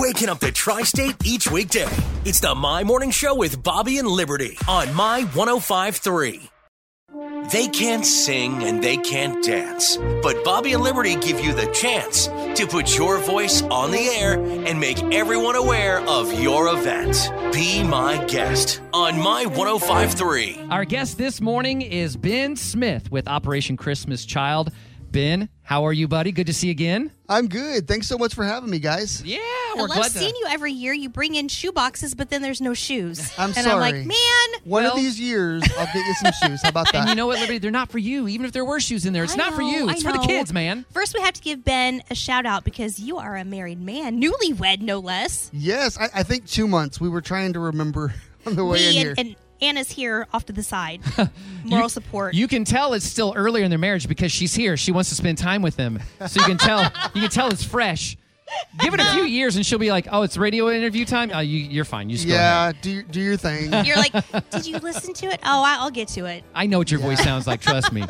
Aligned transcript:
waking 0.00 0.30
up 0.30 0.40
the 0.40 0.50
tri 0.50 0.82
state 0.82 1.14
each 1.24 1.50
weekday. 1.50 1.86
It's 2.24 2.40
the 2.40 2.54
My 2.54 2.82
Morning 2.82 3.10
Show 3.10 3.34
with 3.34 3.62
Bobby 3.62 3.98
and 3.98 4.08
Liberty 4.08 4.56
on 4.66 4.94
My 4.94 5.24
1053. 5.34 6.48
They 7.52 7.66
can't 7.68 8.06
sing 8.06 8.62
and 8.62 8.82
they 8.82 8.96
can't 8.96 9.44
dance, 9.44 9.98
but 10.22 10.42
Bobby 10.42 10.72
and 10.72 10.82
Liberty 10.82 11.16
give 11.16 11.40
you 11.40 11.52
the 11.52 11.66
chance 11.66 12.28
to 12.28 12.66
put 12.66 12.96
your 12.96 13.18
voice 13.18 13.60
on 13.62 13.90
the 13.90 13.98
air 13.98 14.34
and 14.40 14.80
make 14.80 15.02
everyone 15.12 15.56
aware 15.56 16.00
of 16.08 16.32
your 16.40 16.68
event. 16.68 17.30
Be 17.52 17.82
my 17.82 18.24
guest 18.24 18.80
on 18.94 19.18
My 19.18 19.44
1053. 19.44 20.68
Our 20.70 20.84
guest 20.84 21.18
this 21.18 21.40
morning 21.42 21.82
is 21.82 22.16
Ben 22.16 22.56
Smith 22.56 23.10
with 23.10 23.28
Operation 23.28 23.76
Christmas 23.76 24.24
Child. 24.24 24.70
Ben, 25.12 25.48
how 25.62 25.84
are 25.86 25.92
you, 25.92 26.06
buddy? 26.08 26.32
Good 26.32 26.46
to 26.46 26.52
see 26.52 26.68
you 26.68 26.70
again. 26.72 27.10
I'm 27.28 27.48
good. 27.48 27.86
Thanks 27.88 28.06
so 28.06 28.16
much 28.18 28.34
for 28.34 28.44
having 28.44 28.70
me, 28.70 28.78
guys. 28.78 29.22
Yeah, 29.24 29.38
I 29.40 29.74
we're 29.76 29.82
love 29.82 29.96
glad 29.96 30.12
to. 30.12 30.18
seeing 30.18 30.34
you 30.34 30.46
every 30.48 30.72
year. 30.72 30.92
You 30.92 31.08
bring 31.08 31.34
in 31.34 31.48
shoe 31.48 31.72
boxes, 31.72 32.14
but 32.14 32.30
then 32.30 32.42
there's 32.42 32.60
no 32.60 32.74
shoes. 32.74 33.32
I'm 33.38 33.46
and 33.50 33.54
sorry. 33.56 33.70
I'm 33.72 33.80
like, 33.80 33.94
man, 34.06 34.60
One 34.64 34.84
Well- 34.84 34.92
of 34.92 34.98
these 34.98 35.18
years, 35.18 35.62
I'll 35.78 35.86
get 35.86 35.94
you 35.96 36.14
some 36.14 36.32
shoes. 36.48 36.62
How 36.62 36.68
about 36.70 36.92
that? 36.92 36.94
And 37.00 37.08
you 37.10 37.14
know 37.14 37.26
what, 37.26 37.38
Liberty? 37.40 37.58
They're 37.58 37.70
not 37.70 37.90
for 37.90 37.98
you. 37.98 38.28
Even 38.28 38.46
if 38.46 38.52
there 38.52 38.64
were 38.64 38.78
shoes 38.80 39.06
in 39.06 39.12
there, 39.12 39.24
it's 39.24 39.34
I 39.34 39.36
not 39.36 39.54
for 39.54 39.62
know, 39.62 39.70
you. 39.70 39.88
I 39.88 39.92
It's 39.92 40.02
for 40.02 40.12
the 40.12 40.18
know. 40.18 40.26
kids, 40.26 40.52
man. 40.52 40.84
First, 40.92 41.14
we 41.14 41.20
have 41.22 41.34
to 41.34 41.40
give 41.40 41.64
Ben 41.64 42.02
a 42.10 42.14
shout 42.14 42.46
out 42.46 42.64
because 42.64 42.98
you 43.00 43.18
are 43.18 43.36
a 43.36 43.44
married 43.44 43.80
man, 43.80 44.20
newlywed, 44.20 44.80
no 44.80 44.98
less. 44.98 45.50
yes, 45.52 45.96
I, 45.98 46.08
I 46.14 46.22
think 46.24 46.46
two 46.46 46.66
months. 46.68 47.00
We 47.00 47.08
were 47.08 47.20
trying 47.22 47.52
to 47.54 47.60
remember 47.60 48.12
on 48.46 48.54
the 48.56 48.64
way 48.64 48.82
in 48.88 48.94
we 48.94 48.98
here. 48.98 49.14
and, 49.16 49.28
and 49.28 49.36
Anna's 49.62 49.90
here 49.90 50.26
off 50.32 50.46
to 50.46 50.52
the 50.52 50.62
side. 50.62 51.00
Moral 51.64 51.88
support. 51.88 52.34
You 52.34 52.48
can 52.48 52.64
tell 52.64 52.92
it's 52.94 53.04
still 53.04 53.32
earlier 53.36 53.64
in 53.64 53.70
their 53.70 53.78
marriage 53.78 54.08
because 54.08 54.32
she's 54.32 54.54
here. 54.54 54.76
She 54.76 54.92
wants 54.92 55.10
to 55.10 55.14
spend 55.14 55.38
time 55.38 55.62
with 55.62 55.76
them, 55.76 56.00
so 56.26 56.40
you 56.40 56.46
can 56.46 56.58
tell. 56.58 56.82
you 57.14 57.22
can 57.22 57.30
tell 57.30 57.48
it's 57.48 57.64
fresh. 57.64 58.16
Give 58.80 58.92
it 58.94 58.98
a 58.98 59.04
few 59.12 59.22
years, 59.22 59.54
and 59.54 59.64
she'll 59.64 59.78
be 59.78 59.92
like, 59.92 60.08
"Oh, 60.10 60.22
it's 60.22 60.36
radio 60.36 60.70
interview 60.70 61.04
time. 61.04 61.30
Oh, 61.32 61.38
you, 61.38 61.58
you're 61.58 61.84
fine. 61.84 62.10
You 62.10 62.16
just 62.16 62.26
go 62.26 62.34
ahead." 62.34 62.74
yeah, 62.74 62.82
do 62.82 62.90
your- 62.90 63.02
do 63.04 63.20
your 63.20 63.36
thing. 63.36 63.72
You're 63.84 63.96
like, 63.96 64.12
did 64.50 64.66
you 64.66 64.78
listen 64.78 65.14
to 65.14 65.26
it? 65.26 65.38
Oh, 65.44 65.62
I- 65.62 65.76
I'll 65.78 65.90
get 65.92 66.08
to 66.08 66.24
it. 66.24 66.42
I 66.52 66.66
know 66.66 66.78
what 66.78 66.90
your 66.90 66.98
voice 66.98 67.22
sounds 67.22 67.46
like. 67.46 67.60
Trust 67.60 67.92
me. 67.92 68.04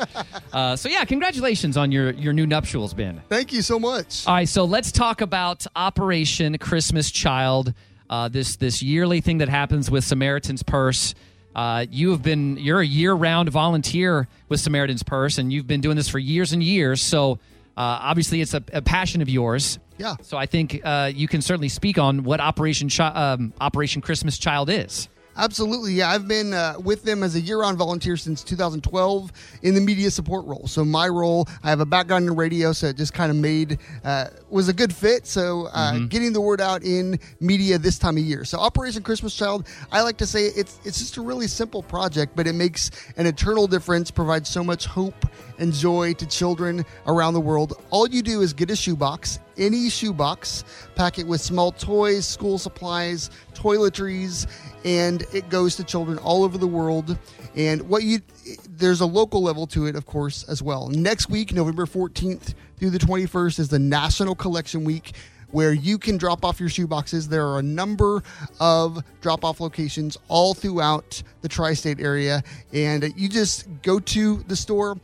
Uh, 0.50 0.76
so 0.76 0.88
yeah, 0.88 1.04
congratulations 1.04 1.76
on 1.76 1.92
your 1.92 2.12
your 2.12 2.32
new 2.32 2.46
nuptials, 2.46 2.94
Ben. 2.94 3.20
Thank 3.28 3.52
you 3.52 3.60
so 3.60 3.78
much. 3.78 4.26
All 4.26 4.32
right, 4.34 4.48
so 4.48 4.64
let's 4.64 4.90
talk 4.92 5.20
about 5.20 5.66
Operation 5.76 6.56
Christmas 6.56 7.10
Child. 7.10 7.74
Uh, 8.08 8.28
this 8.28 8.56
this 8.56 8.82
yearly 8.82 9.20
thing 9.20 9.38
that 9.38 9.50
happens 9.50 9.90
with 9.90 10.04
Samaritan's 10.04 10.62
Purse. 10.62 11.14
Uh, 11.54 11.86
you 11.90 12.10
have 12.10 12.22
been 12.22 12.56
you're 12.56 12.80
a 12.80 12.86
year 12.86 13.12
round 13.12 13.48
volunteer 13.50 14.28
with 14.48 14.60
Samaritan's 14.60 15.02
Purse, 15.02 15.38
and 15.38 15.52
you've 15.52 15.66
been 15.66 15.80
doing 15.80 15.96
this 15.96 16.08
for 16.08 16.18
years 16.18 16.52
and 16.52 16.62
years. 16.62 17.02
So 17.02 17.32
uh, 17.76 17.98
obviously, 18.02 18.40
it's 18.40 18.54
a, 18.54 18.62
a 18.72 18.82
passion 18.82 19.22
of 19.22 19.28
yours. 19.28 19.78
Yeah. 19.98 20.16
So 20.22 20.36
I 20.36 20.46
think 20.46 20.80
uh, 20.84 21.10
you 21.14 21.28
can 21.28 21.42
certainly 21.42 21.68
speak 21.68 21.98
on 21.98 22.24
what 22.24 22.40
Operation 22.40 22.88
Chi- 22.88 23.06
um, 23.06 23.52
Operation 23.60 24.00
Christmas 24.00 24.38
Child 24.38 24.70
is. 24.70 25.08
Absolutely. 25.36 25.92
Yeah, 25.94 26.10
I've 26.10 26.28
been 26.28 26.52
uh, 26.52 26.74
with 26.82 27.02
them 27.04 27.22
as 27.22 27.34
a 27.34 27.40
year-round 27.40 27.78
volunteer 27.78 28.16
since 28.16 28.42
2012 28.42 29.32
in 29.62 29.74
the 29.74 29.80
media 29.80 30.10
support 30.10 30.44
role. 30.46 30.66
So 30.66 30.84
my 30.84 31.08
role, 31.08 31.48
I 31.62 31.70
have 31.70 31.80
a 31.80 31.86
background 31.86 32.28
in 32.28 32.36
radio, 32.36 32.72
so 32.72 32.88
it 32.88 32.96
just 32.96 33.14
kind 33.14 33.30
of 33.30 33.36
made 33.36 33.78
uh, 34.04 34.26
was 34.50 34.68
a 34.68 34.72
good 34.72 34.92
fit. 34.92 35.26
So 35.26 35.68
uh, 35.72 35.98
getting 36.08 36.32
the 36.32 36.40
word 36.40 36.60
out 36.60 36.82
in 36.82 37.18
media 37.40 37.78
this 37.78 37.98
time 37.98 38.16
of 38.16 38.22
year. 38.24 38.44
So 38.44 38.58
Operation 38.58 39.02
Christmas 39.02 39.34
Child, 39.34 39.66
I 39.92 40.02
like 40.02 40.16
to 40.18 40.26
say 40.26 40.46
it's 40.46 40.78
it's 40.84 40.98
just 40.98 41.16
a 41.16 41.22
really 41.22 41.46
simple 41.46 41.82
project, 41.82 42.34
but 42.34 42.46
it 42.46 42.54
makes 42.54 42.90
an 43.16 43.26
eternal 43.26 43.66
difference. 43.66 44.10
Provides 44.10 44.48
so 44.48 44.64
much 44.64 44.86
hope 44.86 45.26
and 45.58 45.72
joy 45.72 46.12
to 46.14 46.26
children 46.26 46.84
around 47.06 47.34
the 47.34 47.40
world. 47.40 47.74
All 47.90 48.08
you 48.08 48.22
do 48.22 48.40
is 48.40 48.52
get 48.52 48.70
a 48.70 48.76
shoebox, 48.76 49.38
any 49.60 49.88
shoebox, 49.90 50.64
pack 50.96 51.18
it 51.18 51.26
with 51.26 51.40
small 51.40 51.70
toys, 51.70 52.26
school 52.26 52.58
supplies, 52.58 53.30
toiletries, 53.54 54.46
and 54.84 55.22
it 55.32 55.48
goes 55.48 55.76
to 55.76 55.84
children 55.84 56.18
all 56.18 56.42
over 56.42 56.58
the 56.58 56.66
world. 56.66 57.16
And 57.54 57.82
what 57.88 58.02
you 58.02 58.20
there's 58.68 59.00
a 59.00 59.06
local 59.06 59.42
level 59.42 59.66
to 59.68 59.86
it, 59.86 59.94
of 59.94 60.06
course, 60.06 60.44
as 60.48 60.62
well. 60.62 60.88
Next 60.88 61.28
week, 61.28 61.52
November 61.52 61.86
14th 61.86 62.54
through 62.78 62.90
the 62.90 62.98
21st, 62.98 63.58
is 63.58 63.68
the 63.68 63.78
National 63.78 64.34
Collection 64.34 64.84
Week. 64.84 65.12
Where 65.52 65.72
you 65.72 65.98
can 65.98 66.16
drop 66.16 66.44
off 66.44 66.60
your 66.60 66.68
shoeboxes. 66.68 67.26
There 67.26 67.44
are 67.44 67.58
a 67.58 67.62
number 67.62 68.22
of 68.60 69.02
drop 69.20 69.44
off 69.44 69.58
locations 69.58 70.16
all 70.28 70.54
throughout 70.54 71.20
the 71.40 71.48
tri 71.48 71.74
state 71.74 71.98
area. 71.98 72.44
And 72.72 73.12
you 73.16 73.28
just 73.28 73.66
go 73.82 73.98
to 73.98 74.36
the 74.46 74.54
store. 74.54 74.96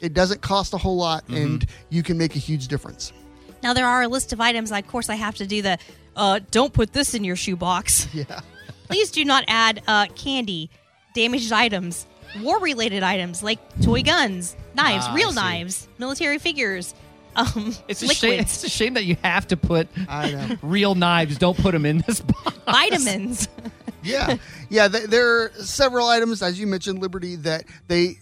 It 0.00 0.12
doesn't 0.12 0.42
cost 0.42 0.74
a 0.74 0.76
whole 0.76 0.96
lot, 0.96 1.22
mm-hmm. 1.26 1.36
and 1.36 1.66
you 1.88 2.02
can 2.02 2.18
make 2.18 2.34
a 2.34 2.40
huge 2.40 2.66
difference. 2.66 3.12
Now, 3.62 3.72
there 3.74 3.86
are 3.86 4.02
a 4.02 4.08
list 4.08 4.32
of 4.32 4.40
items. 4.40 4.72
Of 4.72 4.86
course, 4.86 5.08
I 5.08 5.14
have 5.14 5.36
to 5.36 5.46
do 5.46 5.62
the 5.62 5.78
uh, 6.16 6.40
don't 6.50 6.72
put 6.72 6.92
this 6.92 7.14
in 7.14 7.24
your 7.24 7.36
shoebox. 7.36 8.06
Yeah. 8.14 8.40
Please 8.88 9.10
do 9.10 9.24
not 9.24 9.44
add 9.48 9.82
uh, 9.86 10.06
candy, 10.14 10.68
damaged 11.14 11.50
items, 11.52 12.06
war 12.42 12.60
related 12.60 13.02
items 13.02 13.42
like 13.42 13.58
toy 13.80 14.02
guns, 14.02 14.54
knives, 14.74 15.06
Ah, 15.08 15.12
I 15.12 15.14
real 15.14 15.30
see. 15.30 15.36
knives, 15.36 15.88
military 15.98 16.38
figures, 16.38 16.94
um, 17.34 17.74
It's 17.88 18.02
a 18.02 18.08
shame. 18.08 18.30
liquids, 18.32 18.52
It's 18.52 18.64
a 18.64 18.68
shame 18.68 18.94
that 18.94 19.04
you 19.04 19.16
have 19.22 19.46
to 19.48 19.56
put 19.56 19.88
I 20.08 20.32
know. 20.32 20.56
real 20.60 20.94
knives. 20.94 21.38
Don't 21.38 21.56
put 21.56 21.72
them 21.72 21.86
in 21.86 22.04
this 22.06 22.20
box. 22.20 22.54
vitamins. 22.66 23.48
yeah, 24.02 24.36
yeah. 24.68 24.88
th- 24.88 25.04
There 25.04 25.26
are 25.44 25.52
several 25.62 26.08
items, 26.08 26.42
as 26.42 26.60
you 26.60 26.66
mentioned, 26.66 26.98
Liberty, 27.00 27.36
that 27.36 27.64
they 27.88 28.18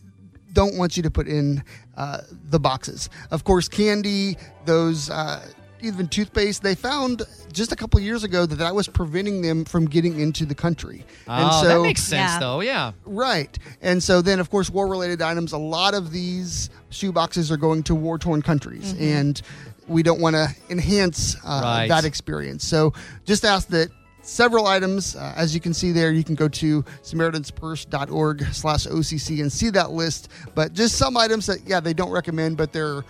don't 0.52 0.76
want 0.78 0.96
you 0.96 1.02
to 1.02 1.10
put 1.10 1.26
in 1.26 1.64
uh, 2.00 2.20
the 2.50 2.58
boxes. 2.58 3.10
Of 3.30 3.44
course, 3.44 3.68
candy, 3.68 4.36
those. 4.64 5.10
Uh, 5.10 5.40
even 5.82 6.06
toothpaste, 6.08 6.62
they 6.62 6.74
found 6.74 7.22
just 7.52 7.72
a 7.72 7.76
couple 7.76 7.98
years 8.00 8.22
ago 8.22 8.44
that 8.44 8.56
that 8.56 8.74
was 8.74 8.86
preventing 8.86 9.40
them 9.40 9.64
from 9.64 9.86
getting 9.86 10.20
into 10.20 10.44
the 10.44 10.54
country. 10.54 11.06
Oh, 11.26 11.66
that 11.66 11.80
makes 11.80 12.02
sense, 12.02 12.32
Yeah. 12.32 12.38
though. 12.38 12.60
Yeah. 12.60 12.92
Right. 13.06 13.58
And 13.80 14.02
so 14.02 14.20
then, 14.20 14.40
of 14.40 14.50
course, 14.50 14.68
war 14.68 14.86
related 14.86 15.22
items, 15.22 15.52
a 15.52 15.58
lot 15.76 15.94
of 15.94 16.10
these 16.12 16.68
shoe 16.90 17.12
boxes 17.12 17.50
are 17.50 17.56
going 17.56 17.82
to 17.84 17.94
war 17.94 18.18
torn 18.18 18.42
countries. 18.42 18.94
And 19.00 19.40
we 19.88 20.02
don't 20.02 20.20
want 20.20 20.36
to 20.36 20.48
enhance 20.68 21.34
uh, 21.42 21.60
Right. 21.64 21.88
that 21.88 22.04
experience. 22.04 22.62
So 22.66 22.92
just 23.24 23.46
ask 23.46 23.68
that 23.68 23.88
several 24.22 24.66
items, 24.66 25.16
uh, 25.16 25.32
as 25.36 25.54
you 25.54 25.60
can 25.60 25.74
see 25.74 25.92
there, 25.92 26.12
you 26.12 26.24
can 26.24 26.34
go 26.34 26.48
to 26.48 26.82
samaritanspurse.org 27.02 28.44
slash 28.52 28.86
OCC 28.86 29.40
and 29.40 29.52
see 29.52 29.70
that 29.70 29.90
list. 29.92 30.28
But 30.54 30.72
just 30.72 30.96
some 30.96 31.16
items 31.16 31.46
that, 31.46 31.60
yeah, 31.66 31.80
they 31.80 31.94
don't 31.94 32.10
recommend, 32.10 32.56
but 32.56 32.72
there 32.72 32.88
are 32.88 33.04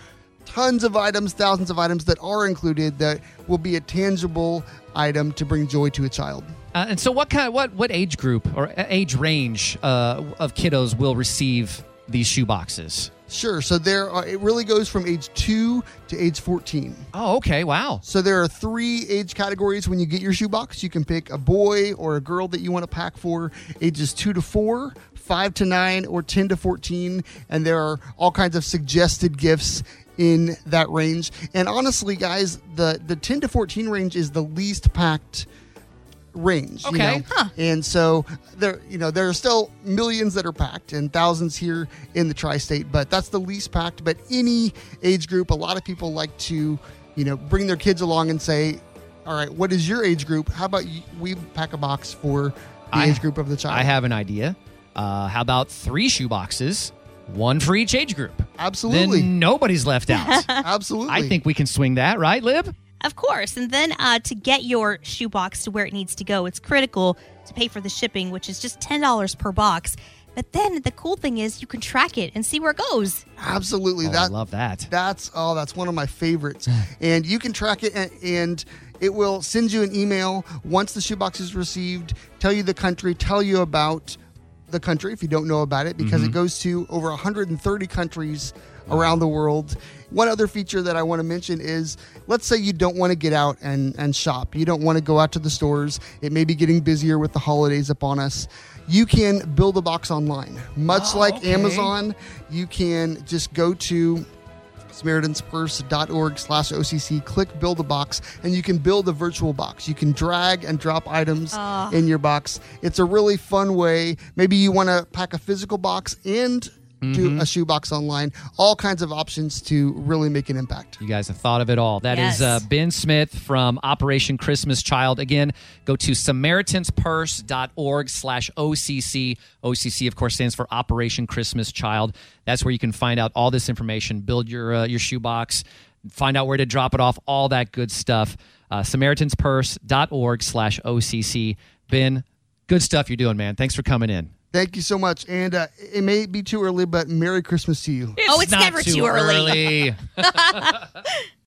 tons 0.45 0.83
of 0.83 0.95
items, 0.95 1.33
thousands 1.33 1.69
of 1.69 1.79
items 1.79 2.05
that 2.05 2.17
are 2.21 2.47
included 2.47 2.97
that 2.99 3.21
will 3.47 3.57
be 3.57 3.75
a 3.75 3.79
tangible 3.79 4.63
item 4.95 5.31
to 5.33 5.45
bring 5.45 5.67
joy 5.67 5.89
to 5.89 6.05
a 6.05 6.09
child. 6.09 6.43
Uh, 6.73 6.85
and 6.89 6.99
so, 6.99 7.11
what 7.11 7.29
kind, 7.29 7.53
what 7.53 7.73
what 7.73 7.91
age 7.91 8.17
group 8.17 8.47
or 8.55 8.71
age 8.77 9.15
range 9.15 9.77
uh, 9.83 10.23
of 10.39 10.53
kiddos 10.53 10.97
will 10.97 11.15
receive 11.15 11.83
these 12.07 12.27
shoe 12.27 12.45
boxes? 12.45 13.11
Sure. 13.31 13.61
So 13.61 13.77
there 13.77 14.09
are, 14.09 14.27
it 14.27 14.39
really 14.41 14.65
goes 14.65 14.89
from 14.89 15.07
age 15.07 15.29
2 15.35 15.81
to 16.09 16.17
age 16.17 16.41
14. 16.41 16.93
Oh, 17.13 17.37
okay. 17.37 17.63
Wow. 17.63 18.01
So 18.03 18.21
there 18.21 18.41
are 18.41 18.47
three 18.47 19.07
age 19.07 19.35
categories 19.35 19.87
when 19.87 19.99
you 19.99 20.05
get 20.05 20.21
your 20.21 20.33
shoebox. 20.33 20.83
You 20.83 20.89
can 20.89 21.05
pick 21.05 21.29
a 21.29 21.37
boy 21.37 21.93
or 21.93 22.17
a 22.17 22.21
girl 22.21 22.49
that 22.49 22.59
you 22.59 22.73
want 22.73 22.83
to 22.83 22.87
pack 22.87 23.15
for 23.15 23.51
ages 23.79 24.13
2 24.13 24.33
to 24.33 24.41
4, 24.41 24.93
5 25.15 25.53
to 25.53 25.65
9, 25.65 26.05
or 26.07 26.21
10 26.21 26.49
to 26.49 26.57
14. 26.57 27.23
And 27.49 27.65
there 27.65 27.79
are 27.79 27.99
all 28.17 28.31
kinds 28.31 28.57
of 28.57 28.65
suggested 28.65 29.37
gifts 29.37 29.83
in 30.17 30.57
that 30.65 30.89
range. 30.89 31.31
And 31.53 31.69
honestly, 31.69 32.17
guys, 32.17 32.59
the, 32.75 32.99
the 33.07 33.15
10 33.15 33.41
to 33.41 33.47
14 33.47 33.87
range 33.87 34.17
is 34.17 34.31
the 34.31 34.43
least 34.43 34.91
packed 34.91 35.47
range. 36.33 36.83
you 36.85 36.89
Okay. 36.91 37.23
know? 37.37 37.43
And 37.57 37.83
so 37.85 38.25
there, 38.57 38.79
you 38.89 38.97
know, 38.97 39.11
there 39.11 39.27
are 39.27 39.33
still 39.33 39.71
millions 39.83 40.33
that 40.35 40.45
are 40.45 40.51
packed 40.53 40.93
and 40.93 41.11
thousands 41.11 41.55
here 41.57 41.87
in 42.15 42.27
the 42.27 42.33
tri-state, 42.33 42.91
but 42.91 43.09
that's 43.09 43.29
the 43.29 43.39
least 43.39 43.71
packed. 43.71 44.03
But 44.03 44.17
any 44.29 44.73
age 45.03 45.27
group, 45.27 45.51
a 45.51 45.55
lot 45.55 45.77
of 45.77 45.83
people 45.83 46.13
like 46.13 46.35
to, 46.39 46.79
you 47.15 47.25
know, 47.25 47.35
bring 47.37 47.67
their 47.67 47.75
kids 47.75 48.01
along 48.01 48.29
and 48.29 48.41
say, 48.41 48.79
"All 49.25 49.35
right, 49.35 49.51
what 49.51 49.71
is 49.73 49.87
your 49.89 50.03
age 50.03 50.25
group? 50.25 50.49
How 50.49 50.65
about 50.65 50.85
you, 50.87 51.01
we 51.19 51.35
pack 51.35 51.73
a 51.73 51.77
box 51.77 52.13
for 52.13 52.49
the 52.49 52.53
I- 52.91 53.05
age 53.07 53.19
group 53.21 53.37
of 53.37 53.49
the 53.49 53.57
child?" 53.57 53.77
I 53.77 53.83
have 53.83 54.03
an 54.03 54.11
idea. 54.13 54.55
Uh, 54.95 55.27
how 55.27 55.41
about 55.41 55.69
three 55.69 56.07
shoe 56.09 56.27
boxes, 56.29 56.91
one 57.27 57.59
for 57.59 57.75
each 57.75 57.93
age 57.95 58.15
group? 58.15 58.33
absolutely, 58.59 59.21
Then 59.21 59.39
nobody's 59.39 59.85
left 59.87 60.09
out. 60.09 60.45
absolutely. 60.49 61.13
I 61.13 61.27
think 61.27 61.45
we 61.45 61.53
can 61.53 61.65
swing 61.65 61.95
that, 61.95 62.19
right, 62.19 62.43
Lib? 62.43 62.75
Of 63.03 63.15
course. 63.15 63.57
And 63.57 63.71
then 63.71 63.93
uh, 63.99 64.19
to 64.19 64.35
get 64.35 64.63
your 64.63 64.99
shoebox 65.01 65.63
to 65.63 65.71
where 65.71 65.85
it 65.85 65.93
needs 65.93 66.15
to 66.15 66.23
go, 66.23 66.45
it's 66.45 66.59
critical 66.59 67.17
to 67.45 67.53
pay 67.53 67.67
for 67.67 67.81
the 67.81 67.89
shipping, 67.89 68.31
which 68.31 68.49
is 68.49 68.59
just 68.59 68.79
$10 68.79 69.37
per 69.37 69.51
box. 69.51 69.95
But 70.33 70.53
then 70.53 70.81
the 70.81 70.91
cool 70.91 71.17
thing 71.17 71.39
is 71.39 71.61
you 71.61 71.67
can 71.67 71.81
track 71.81 72.17
it 72.17 72.31
and 72.35 72.45
see 72.45 72.59
where 72.59 72.71
it 72.71 72.77
goes. 72.77 73.25
absolutely 73.37 74.07
Oh, 74.07 74.11
I 74.11 74.27
love 74.27 74.51
that. 74.51 74.87
That's 74.89 75.29
oh, 75.35 75.55
that's 75.55 75.75
one 75.75 75.87
of 75.87 75.93
my 75.93 76.05
favorites. 76.05 76.69
and 77.01 77.25
you 77.25 77.37
can 77.37 77.51
track 77.51 77.83
it, 77.83 77.93
and, 77.93 78.11
and 78.23 78.65
it 79.01 79.13
will 79.13 79.41
send 79.41 79.73
you 79.73 79.83
an 79.83 79.93
email 79.93 80.45
once 80.63 80.93
the 80.93 81.01
shoebox 81.01 81.39
is 81.39 81.53
received, 81.53 82.13
tell 82.39 82.53
you 82.53 82.63
the 82.63 82.73
country, 82.73 83.13
tell 83.13 83.41
you 83.43 83.59
about 83.61 84.15
the 84.71 84.79
country 84.79 85.13
if 85.13 85.21
you 85.21 85.27
don't 85.27 85.47
know 85.47 85.61
about 85.61 85.85
it, 85.85 85.97
because 85.97 86.21
it 86.21 86.25
mm-hmm. 86.25 86.33
goes 86.33 86.59
to 86.59 86.85
over 86.89 87.09
130 87.09 87.87
countries 87.87 88.53
around 88.89 89.19
the 89.19 89.27
world. 89.27 89.77
One 90.09 90.27
other 90.27 90.47
feature 90.47 90.81
that 90.81 90.95
I 90.95 91.03
want 91.03 91.19
to 91.19 91.23
mention 91.23 91.61
is 91.61 91.97
let's 92.27 92.45
say 92.45 92.57
you 92.57 92.73
don't 92.73 92.97
want 92.97 93.11
to 93.11 93.15
get 93.15 93.33
out 93.33 93.57
and, 93.61 93.95
and 93.97 94.15
shop. 94.15 94.55
You 94.55 94.65
don't 94.65 94.83
want 94.83 94.97
to 94.97 95.03
go 95.03 95.19
out 95.19 95.31
to 95.33 95.39
the 95.39 95.49
stores. 95.49 95.99
It 96.21 96.31
may 96.31 96.43
be 96.43 96.55
getting 96.55 96.81
busier 96.81 97.17
with 97.17 97.33
the 97.33 97.39
holidays 97.39 97.89
upon 97.89 98.19
us. 98.19 98.47
You 98.87 99.05
can 99.05 99.49
build 99.53 99.77
a 99.77 99.81
box 99.81 100.11
online. 100.11 100.59
Much 100.75 101.13
Oh, 101.13 101.19
like 101.19 101.35
okay. 101.35 101.53
Amazon, 101.53 102.15
you 102.49 102.67
can 102.67 103.23
just 103.25 103.53
go 103.53 103.73
to 103.73 104.25
SamaritansPurse.org 104.91 106.37
slash 106.37 106.71
OCC, 106.71 107.23
click 107.23 107.59
build 107.59 107.79
a 107.79 107.83
box, 107.83 108.21
and 108.43 108.53
you 108.53 108.61
can 108.61 108.77
build 108.77 109.07
a 109.09 109.11
virtual 109.11 109.53
box. 109.53 109.87
You 109.87 109.95
can 109.95 110.11
drag 110.11 110.63
and 110.63 110.79
drop 110.79 111.09
items 111.09 111.53
ah. 111.55 111.89
in 111.91 112.07
your 112.07 112.17
box. 112.17 112.59
It's 112.81 112.99
a 112.99 113.05
really 113.05 113.37
fun 113.37 113.75
way. 113.75 114.17
Maybe 114.35 114.55
you 114.55 114.71
want 114.71 114.89
to 114.89 115.07
pack 115.11 115.33
a 115.33 115.37
physical 115.37 115.77
box 115.77 116.17
and 116.25 116.69
do 117.01 117.39
a 117.39 117.45
shoebox 117.45 117.91
online. 117.91 118.31
All 118.57 118.75
kinds 118.75 119.01
of 119.01 119.11
options 119.11 119.61
to 119.63 119.93
really 119.93 120.29
make 120.29 120.49
an 120.49 120.57
impact. 120.57 120.99
You 121.01 121.07
guys 121.07 121.27
have 121.29 121.37
thought 121.37 121.59
of 121.61 121.69
it 121.69 121.79
all. 121.79 121.99
That 121.99 122.19
is 122.19 122.39
Yes. 122.39 122.41
uh, 122.41 122.59
Ben 122.69 122.91
Smith 122.91 123.33
from 123.37 123.79
Operation 123.83 124.37
Christmas 124.37 124.83
Child. 124.83 125.19
Again, 125.19 125.51
go 125.85 125.95
to 125.95 126.11
SamaritansPurse.org 126.11 128.09
slash 128.09 128.49
OCC. 128.57 129.37
OCC, 129.63 130.07
of 130.07 130.15
course, 130.15 130.35
stands 130.35 130.55
for 130.55 130.67
Operation 130.71 131.27
Christmas 131.27 131.71
Child. 131.71 132.15
That's 132.45 132.63
where 132.63 132.71
you 132.71 132.79
can 132.79 132.91
find 132.91 133.19
out 133.19 133.31
all 133.35 133.51
this 133.51 133.67
information, 133.69 134.21
build 134.21 134.47
your, 134.49 134.73
uh, 134.75 134.85
your 134.85 134.99
shoebox, 134.99 135.63
find 136.09 136.37
out 136.37 136.47
where 136.47 136.57
to 136.57 136.65
drop 136.65 136.93
it 136.93 136.99
off, 136.99 137.17
all 137.25 137.49
that 137.49 137.71
good 137.71 137.91
stuff. 137.91 138.37
Uh, 138.69 138.81
SamaritansPurse.org 138.81 140.43
slash 140.43 140.79
OCC. 140.85 141.57
Ben, 141.89 142.23
good 142.67 142.81
stuff 142.81 143.09
you're 143.09 143.17
doing, 143.17 143.37
man. 143.37 143.55
Thanks 143.55 143.75
for 143.75 143.83
coming 143.83 144.09
in. 144.09 144.29
Thank 144.53 144.75
you 144.75 144.81
so 144.81 144.97
much. 144.97 145.25
And 145.29 145.55
uh, 145.55 145.67
it 145.77 146.03
may 146.03 146.25
be 146.25 146.43
too 146.43 146.61
early, 146.61 146.85
but 146.85 147.07
Merry 147.07 147.41
Christmas 147.41 147.83
to 147.83 147.91
you. 147.91 148.13
Oh, 148.27 148.41
it's 148.41 148.51
not 148.51 148.61
never 148.61 148.81
too 148.81 149.05
early. 149.05 149.89
early. 149.89 149.95